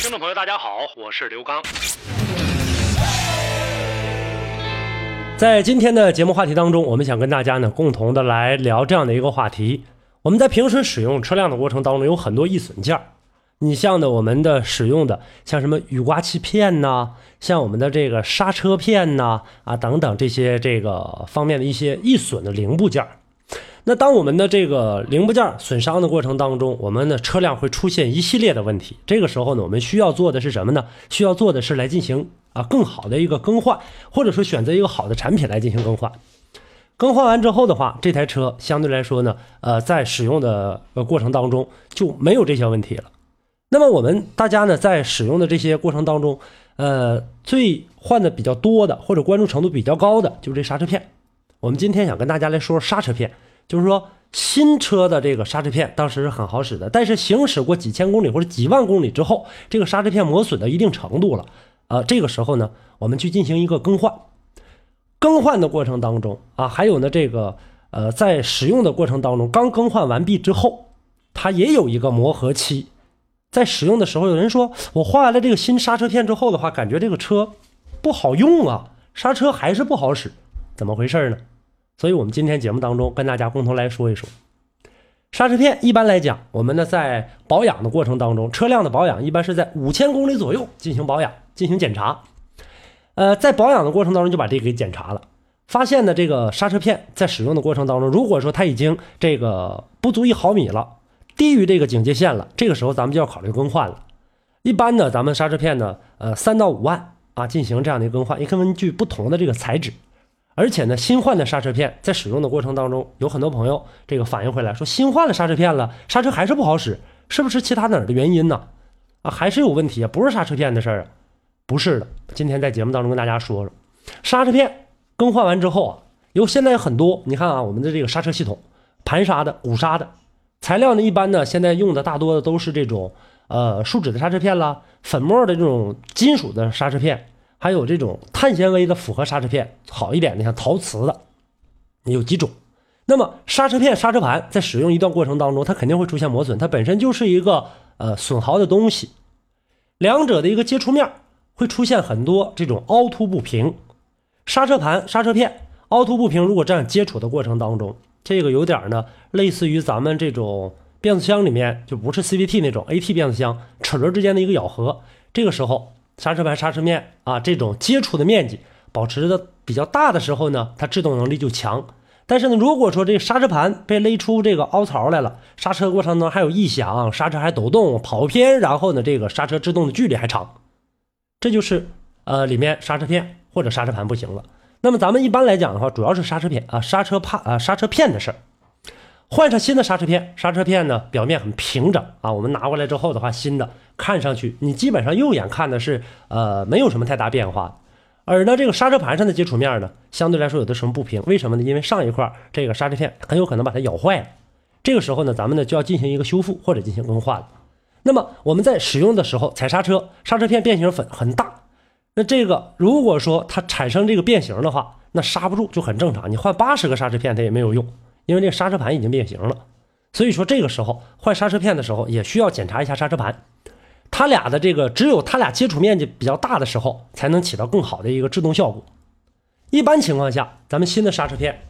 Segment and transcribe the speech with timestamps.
[0.00, 1.60] 听众朋友，大家好，我是刘刚。
[5.36, 9.82] 在今天的节目话题当中，我们想跟大家呢共同的来聊这样的一个话题。
[10.22, 13.06] 我们在平时使用车辆的过程当中，有很多易损件儿。
[13.58, 23.17] 你像呢我们的使用的，像什么雨刮器片呐，像我们的这个刹车片呐，啊等等这些这个方面的一些易损的零部件儿。
[23.88, 28.98] 那当我们的这个零部件损伤的过程当中，我们的车辆会出现一系列的问题。
[29.06, 30.84] 这个时候呢，我们需要做的是什么呢？
[31.08, 33.78] 需要做的是来进行啊更好的一个更换，
[34.10, 36.12] 或者说选择一个好的产品来进行更换。
[36.98, 43.04] 更换完之后的话，这台车相对来说呢，呃，在使用的呃过程当中就没有这些问题了。
[43.70, 46.38] 那么我们大家呢，在使用的这些过程当中，
[46.76, 51.08] 呃，最换的比较多的或者关注程度比较高的就是这刹车片。
[51.60, 53.32] 我们今天想跟大家来说说刹车片，
[53.68, 61.46] 就是说新车的这个刹车片当时是很好使的，但是行驶过几千公里或者几万公里之后，这个刹车片磨损到一定程度了，
[61.86, 64.12] 啊，这个时候呢，我们去进行一个更换。
[65.20, 67.56] 更换的过程当中啊，还有呢，这个
[67.90, 70.92] 呃，在使用的过程当中，刚更换完毕之后，
[71.34, 72.86] 它也有一个磨合期。
[73.50, 77.54] 在使用的时候，有人说我换完了这个新刹车片之后的话，感觉这个车
[78.00, 80.32] 不好用啊，刹车还是不好使，
[80.76, 81.38] 怎么回事呢？
[81.98, 84.26] 所以我们今天节目当中跟大家共同来说一说，
[85.32, 92.20] 刹车片一般来讲，我们呢在保养的过程当中，车辆的保养一般是在五千公里左右进行保养、进行检查。
[93.16, 95.22] 呃，在保养的过程当中就把这个给检查了，
[95.66, 100.94] 发现呢这个刹车片在使用的过程当中，如果说它已经这个不足一毫米了。
[101.36, 104.02] 低于这个警戒线了，这个时候咱们就要考虑更换了。
[104.62, 109.92] 一般呢，咱们刹车片呢，呃，三到五万啊，进行这样的一个更换，也根据不同的这个材质。
[110.58, 116.98] 而且呢，新换的刹车片在使用的过程当中，有很多朋友这个反映回来说，新换了刹车片了，刹车还是不好使，
[117.28, 118.60] 是不是其他哪儿的原因呢？
[119.22, 120.10] 啊，还是有问题啊？
[120.12, 121.06] 不是刹车片的事儿啊？
[121.64, 122.08] 不是的。
[122.34, 123.72] 今天在节目当中跟大家说说，
[124.24, 125.98] 刹车片更换完之后啊，
[126.32, 128.58] 有现在有很多，你看啊，我们的这个刹车系统，
[129.04, 130.08] 盘刹的、鼓刹的。
[130.60, 133.12] 材料呢，一般呢，现在用的大多的都是这种，
[133.46, 141.20] 呃，树脂的刹车片啦，粉末的这种金属的刹车片，还有这种碳纤维的复合刹车片，好一点的像陶瓷的，
[142.04, 142.48] 有几种。
[143.06, 149.10] 那么刹车片、刹车盘在使用一段过程当中，它肯定会出现磨损，它本身就是一个呃损耗的东西，
[149.98, 151.10] 两者的一个接触面
[151.54, 153.74] 会出现很多这种凹凸不平。
[154.46, 157.96] 刹车盘、刹车片凹凸不平，如果这样接触的过程当中。
[158.24, 165.00] 这个有点呢，类似于咱们这种变速箱里面就不是 CVT 那种 AT 变速箱齿轮之间的一个咬合。
[165.32, 168.60] 这个时候，刹车盘、刹车面啊，这种接触的面积
[168.92, 171.86] 保持的比较大的时候呢，它制动能力就强。
[172.26, 180.56] 但是呢，如果说这刹车盘被勒出这个凹槽来了，刹车过程中还有异响，刹车还抖动、跑偏，然后呢，这个刹车制动的距离还长，
[181.40, 181.88] 这就是
[182.24, 184.42] 呃里面刹车片或者刹车盘不行了。
[184.82, 188.36] 那么咱们一般来讲的话，主要是刹车片啊，刹车帕啊，刹车片的事儿。
[189.30, 192.32] 换上新的刹车片，刹车片呢表面很平整啊。
[192.32, 197.80] 我们拿过来之后的话，新的看上去你基本上肉眼看的是呃没有什么太大变化。
[198.24, 201.22] 而呢这个刹车盘上的接触面呢，相对来说有的什么不平？
[201.26, 201.62] 为什么呢？
[201.62, 204.26] 因为上一块这个刹车片很有可能把它咬坏了。
[204.82, 207.48] 这个时候呢，咱们呢就要进行一个修复或者进行更换了。
[208.04, 211.62] 那么我们在使用的时候踩刹车，刹车片变形粉很大。
[212.14, 216.30] 那这个如果说它产生这个变形的话，那刹不住就很正常。
[216.30, 217.86] 你换八十个刹车片它也没有用，
[218.28, 219.64] 因为这个刹车盘已经变形了。
[220.12, 223.42] 所以说这个时候换刹车片的时候也需要检查一下刹车盘，
[224.10, 228.84] 它俩的这个只有它俩接触面积比较大的时候才能起到更好的一个制动效果。
[229.70, 231.62] 一般情况下，咱们新的刹车片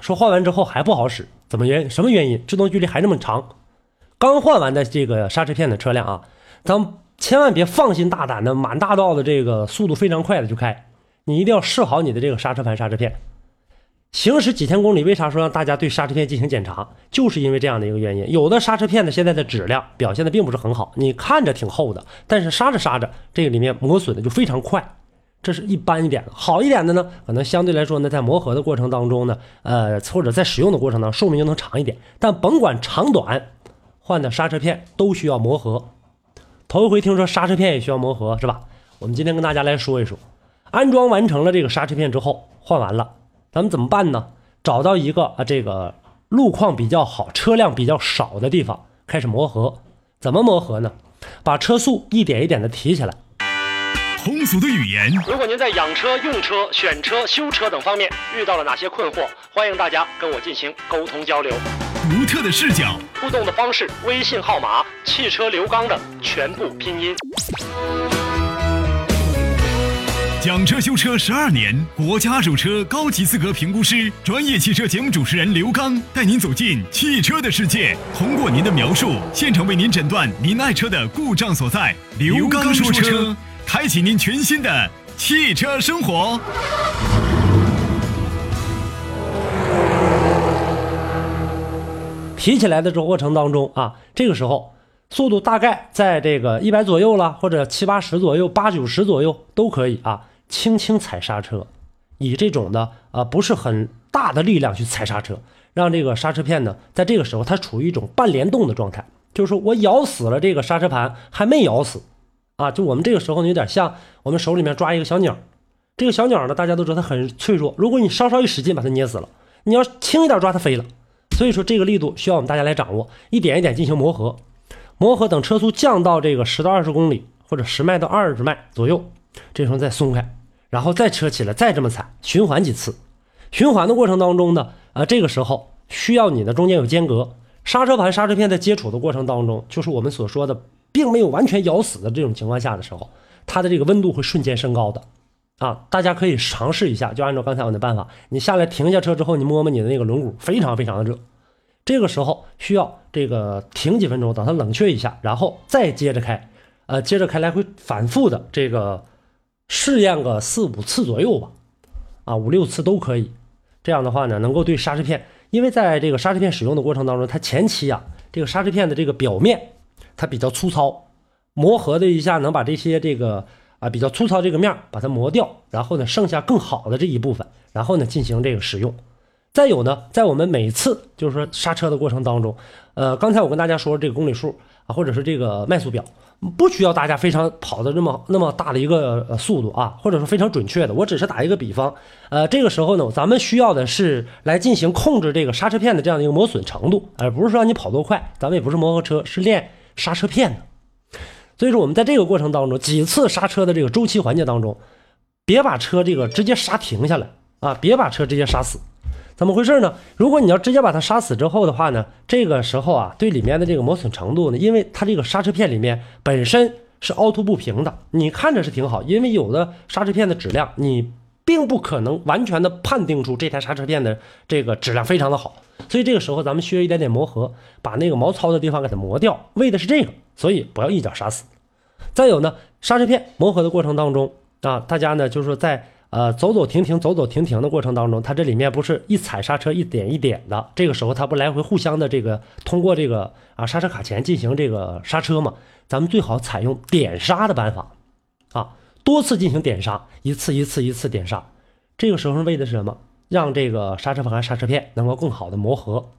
[0.00, 2.46] 说换完之后还不好使，怎么原什么原因？
[2.46, 3.56] 制动距离还那么长？
[4.18, 6.22] 刚换完的这个刹车片的车辆啊，
[6.62, 6.94] 咱们。
[7.20, 10.86] 千万别放心大胆的满大道的这个速度非常快的去开，
[11.24, 13.16] 你一定要试好你的这个刹车盘、刹车片。
[14.12, 16.88] 行驶几千公里，为啥说让大家对刹车片进行检查？
[17.10, 18.30] 就是因为这样的一个原因。
[18.30, 24.96] 有的刹车片呢，现在的质量表现的并不是很好，你看着挺厚的，但是刹着刹着，这个里面磨损的就非常快。
[25.40, 31.96] 这是一般一点的，好一点的呢，可能相对来说呢，在磨合的过程当中呢，呃，或者在使用的过程当中，寿命就能长一点。
[32.18, 33.50] 但甭管长短，
[34.00, 35.90] 换的刹车片都需要磨合。
[36.66, 38.62] 头一回听说刹车片也需要磨合，是吧？
[38.98, 40.18] 我们今天跟大家来说一说，
[40.70, 43.12] 安装完成了这个刹车片之后，换完了，
[43.58, 44.28] 咱们怎么办呢？
[44.62, 45.92] 找到一个啊这个
[46.28, 49.78] 路况比较好、车辆比较少的地方，开始磨合。
[50.20, 50.92] 怎么磨合呢？
[51.42, 53.12] 把车速一点一点的提起来。
[54.22, 61.50] 通俗的语言，如果您在养车、用车、选车、修车等方面遇到了哪些困惑，欢迎大家跟我进行沟通交流。
[62.08, 67.16] 独特的视角，互动的方式：微信号码“汽车刘刚”的全部拼音。
[70.40, 81.92] 讲车修车十二年，国家二手车高级资格评估师，专业汽车节目主持人刘刚带您走进汽车的世界，通过您的描述，现场为您诊断您爱车的故障所在。
[82.20, 83.36] 刘刚说车，
[83.66, 86.38] 开启您全新的汽车生活。
[92.36, 94.72] 提起来的这过程当中啊，这个时候
[95.10, 100.26] 速度大概在这个一百左右了，或者七八十左右、八九十左右都可以啊。
[100.48, 101.66] 轻轻踩刹车，
[102.18, 105.40] 以这种的啊不是很大的力量去踩刹车，
[105.74, 112.02] 让这个刹车片呢在这个时候它处于一种半联动的状态，就是说我咬死了这个刹车盘，还没咬死。
[112.56, 112.70] 啊。
[112.70, 115.36] 就我们这个时候呢有点像我们手里面抓一个小鸟，
[115.96, 119.28] 这个小鸟呢大家都知道它很脆弱，如果你稍稍一使劲把它捏死了，
[119.64, 120.84] 你要轻一点抓它飞了。
[121.36, 124.36] 所以说这个力度需要我们大家来掌握，一点一点进行磨合，
[124.96, 129.04] 磨合等车速降到这个十到二十公里或者十迈到二十迈左右，
[129.54, 130.34] 这时候再松开，
[130.70, 132.94] 然后再车起来，再这么踩，循环几次。
[133.50, 140.62] 循环的过程当中呢，呃，这个时候需要你的中间有间隔，刹车盘、刹车片在接触的过程当中，就是我们所说的
[140.92, 143.10] 并没有完全咬死的这种情况下的时候，
[143.46, 145.02] 它的这个温度会瞬间升高的。
[145.58, 151.18] 啊，大家可以尝试一下，就按照刚才我的办法，你下来停下车之后，你摸摸你的那个轮毂，非常非常的热。
[151.84, 156.48] 这个时候需要这个停几分钟，等它冷却一下，然后再接着开，
[156.86, 159.02] 呃，接着开，来回反复的这个
[159.68, 161.50] 试验个四五次左右吧，
[162.24, 163.30] 啊，五六次都可以。
[163.84, 169.72] 这样的话呢，能够对刹车片，因为在这个刹车片使用的过程当中，它前期啊，这个刹车片的这个表面
[170.16, 171.06] 它比较粗糙，
[171.54, 173.46] 磨合的一下能把这些这个。
[173.80, 178.92] 啊，比较粗糙这个面把它磨掉，然后呢，剩下更好的这一部分，然后呢进行这个使用。
[179.52, 182.56] 再有呢，在我们每次就是说刹车的过程当中，
[182.94, 186.02] 呃，刚才我跟大家说这个公里数啊，或者是这个迈速表，
[186.56, 190.94] 不需要大家非常跑的那么那么大的一个速度啊，或者说非常准确的。
[190.94, 191.94] 我只是打一个比方，
[192.30, 198.32] 呃，这个时候呢，咱们需要的是来进行控制这个刹车片的这样的一个磨损程度，而不是说让你跑多快。
[198.38, 201.20] 咱们也不是摩托车，是练刹车片的。
[201.58, 204.78] 所以说，我们在这个过程当中，几次刹车的这个周期环节当中，
[205.44, 207.28] 别把车这个直接刹停下来
[207.60, 208.78] 啊，别把车直接刹死。
[209.38, 209.94] 怎么回事呢？
[210.16, 221.12] 如果你要直接把它杀死之后的话呢，这个时候啊，对里面的这个磨损程度呢，因为它这个刹车片里面本身是凹凸不平的，你看着是挺好，因为有的刹车片的质量，你
[221.44, 224.18] 并不可能完全的判定出这台刹车片的
[224.48, 225.54] 这个质量非常的好。
[225.88, 230.10] 所以这个时候咱们需要一点点磨合，把那个毛糙的地方给它磨掉，为的是这个。
[230.34, 231.44] 所以不要一脚刹死。
[232.12, 234.32] 再有呢，刹车片磨合的过程当中
[234.62, 245.54] 啊，大家呢就是说在呃走走停停、走走停停的过程当中，它这里面不是一踩刹车一点一点的，这个时候它不来回互相的这个通过这个啊刹车卡钳进行这个刹车嘛？
[245.86, 247.92] 咱们最好采用点刹的办法
[248.52, 251.46] 啊，多次进行点刹，一次一次一次点刹。
[251.96, 252.98] 这个时候为的是什么？
[253.28, 256.10] 让这个刹车盘、刹车片能够更好的磨合。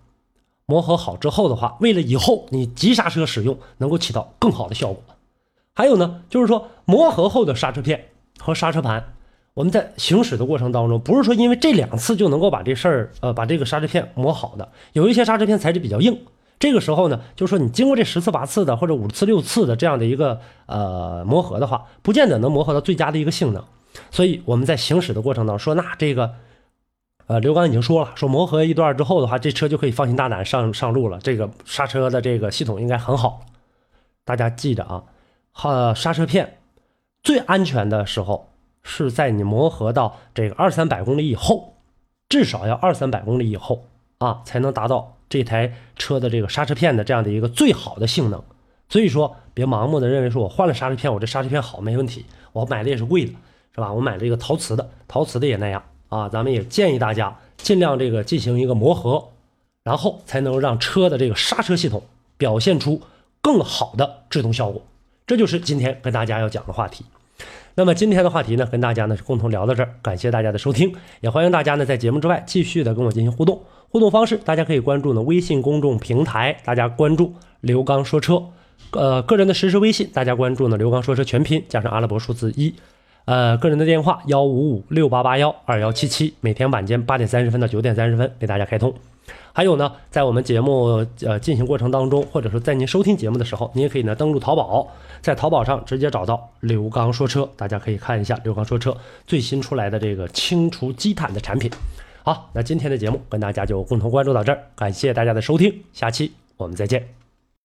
[0.65, 5.03] 磨合好之后的话，为了以后你急刹车使用能够起到更好的效果。
[5.74, 9.13] 还有呢，就是说磨合后的刹车片和刹车盘，
[9.60, 14.70] 我们在行驶的过程当中，不是说因为这两次就能够把这事儿呃把这个刹车片磨好的。
[14.94, 16.18] 有一些刹车片材质比较硬，
[16.58, 23.62] 这个时候呢，就是说你经过这十次八次的或者五次六次的这样的一个呃磨合的话，不见得能磨合到最佳的一个性能。
[24.12, 26.36] 所以我们在行驶的过程当中说，那这个。
[27.28, 31.20] 呃，刘刚已经说了，说磨合一段之后的话，这车就可以放心大胆上上路了。
[31.20, 33.42] 这个刹车的这个系统应该很好，
[34.25, 35.04] 大家记着啊，
[35.51, 36.58] 哈，刹车片
[37.22, 38.49] 最安全的时候
[38.83, 41.75] 是在你磨合到这个二三百公里以后，
[42.27, 43.86] 至少要二三百公里以后
[44.19, 48.43] 啊，才能达到这台车的这个刹车片的这样的一个最好的性能。
[48.88, 53.31] 所以说，别盲目的认为说我换了刹车片，我这刹车片好没问题，我买的也是贵的，
[53.75, 53.93] 是吧？
[53.93, 55.83] 我买了一个陶瓷的，陶瓷的也那样。
[56.09, 59.29] 啊，咱们也建议大家尽量这个进行一个磨合，
[59.83, 62.01] 然后才能让车的这个刹车系统
[62.36, 63.00] 表现出
[63.41, 64.81] 更好的制动效果。
[65.27, 67.05] 这就是今天跟大家要讲的话题。
[67.79, 73.63] 那么今天的话题呢，跟大家呢共同聊到这儿，感谢大家的收听，也欢迎大家呢在节目之外继续的跟我进行互动。
[73.88, 78.43] 互动方式，大家可以关注呢微信公众平台，大家关注刘刚说车，
[78.91, 82.75] 呃，个人的实时微信，大家关注呢，刘刚说车全拼加上阿拉伯数字一。
[83.29, 88.91] 呃，个人的电话幺五五六八八幺二幺七七，每天晚间八点三十分到九点三十分为大家开通。
[89.53, 94.88] 还有呢，在我们节目呃进行过程当中，或者说在您收听节目的时候，您也可以呢登录淘宝，
[95.21, 101.69] 在淘宝上直接找到刘刚说车，大家可以看一下刘刚说车最新出来的这个清除积碳的产品。
[102.24, 107.19] 好，那今天的节目跟大家就共同关注到这儿，感谢大家的收听，下期我们再见。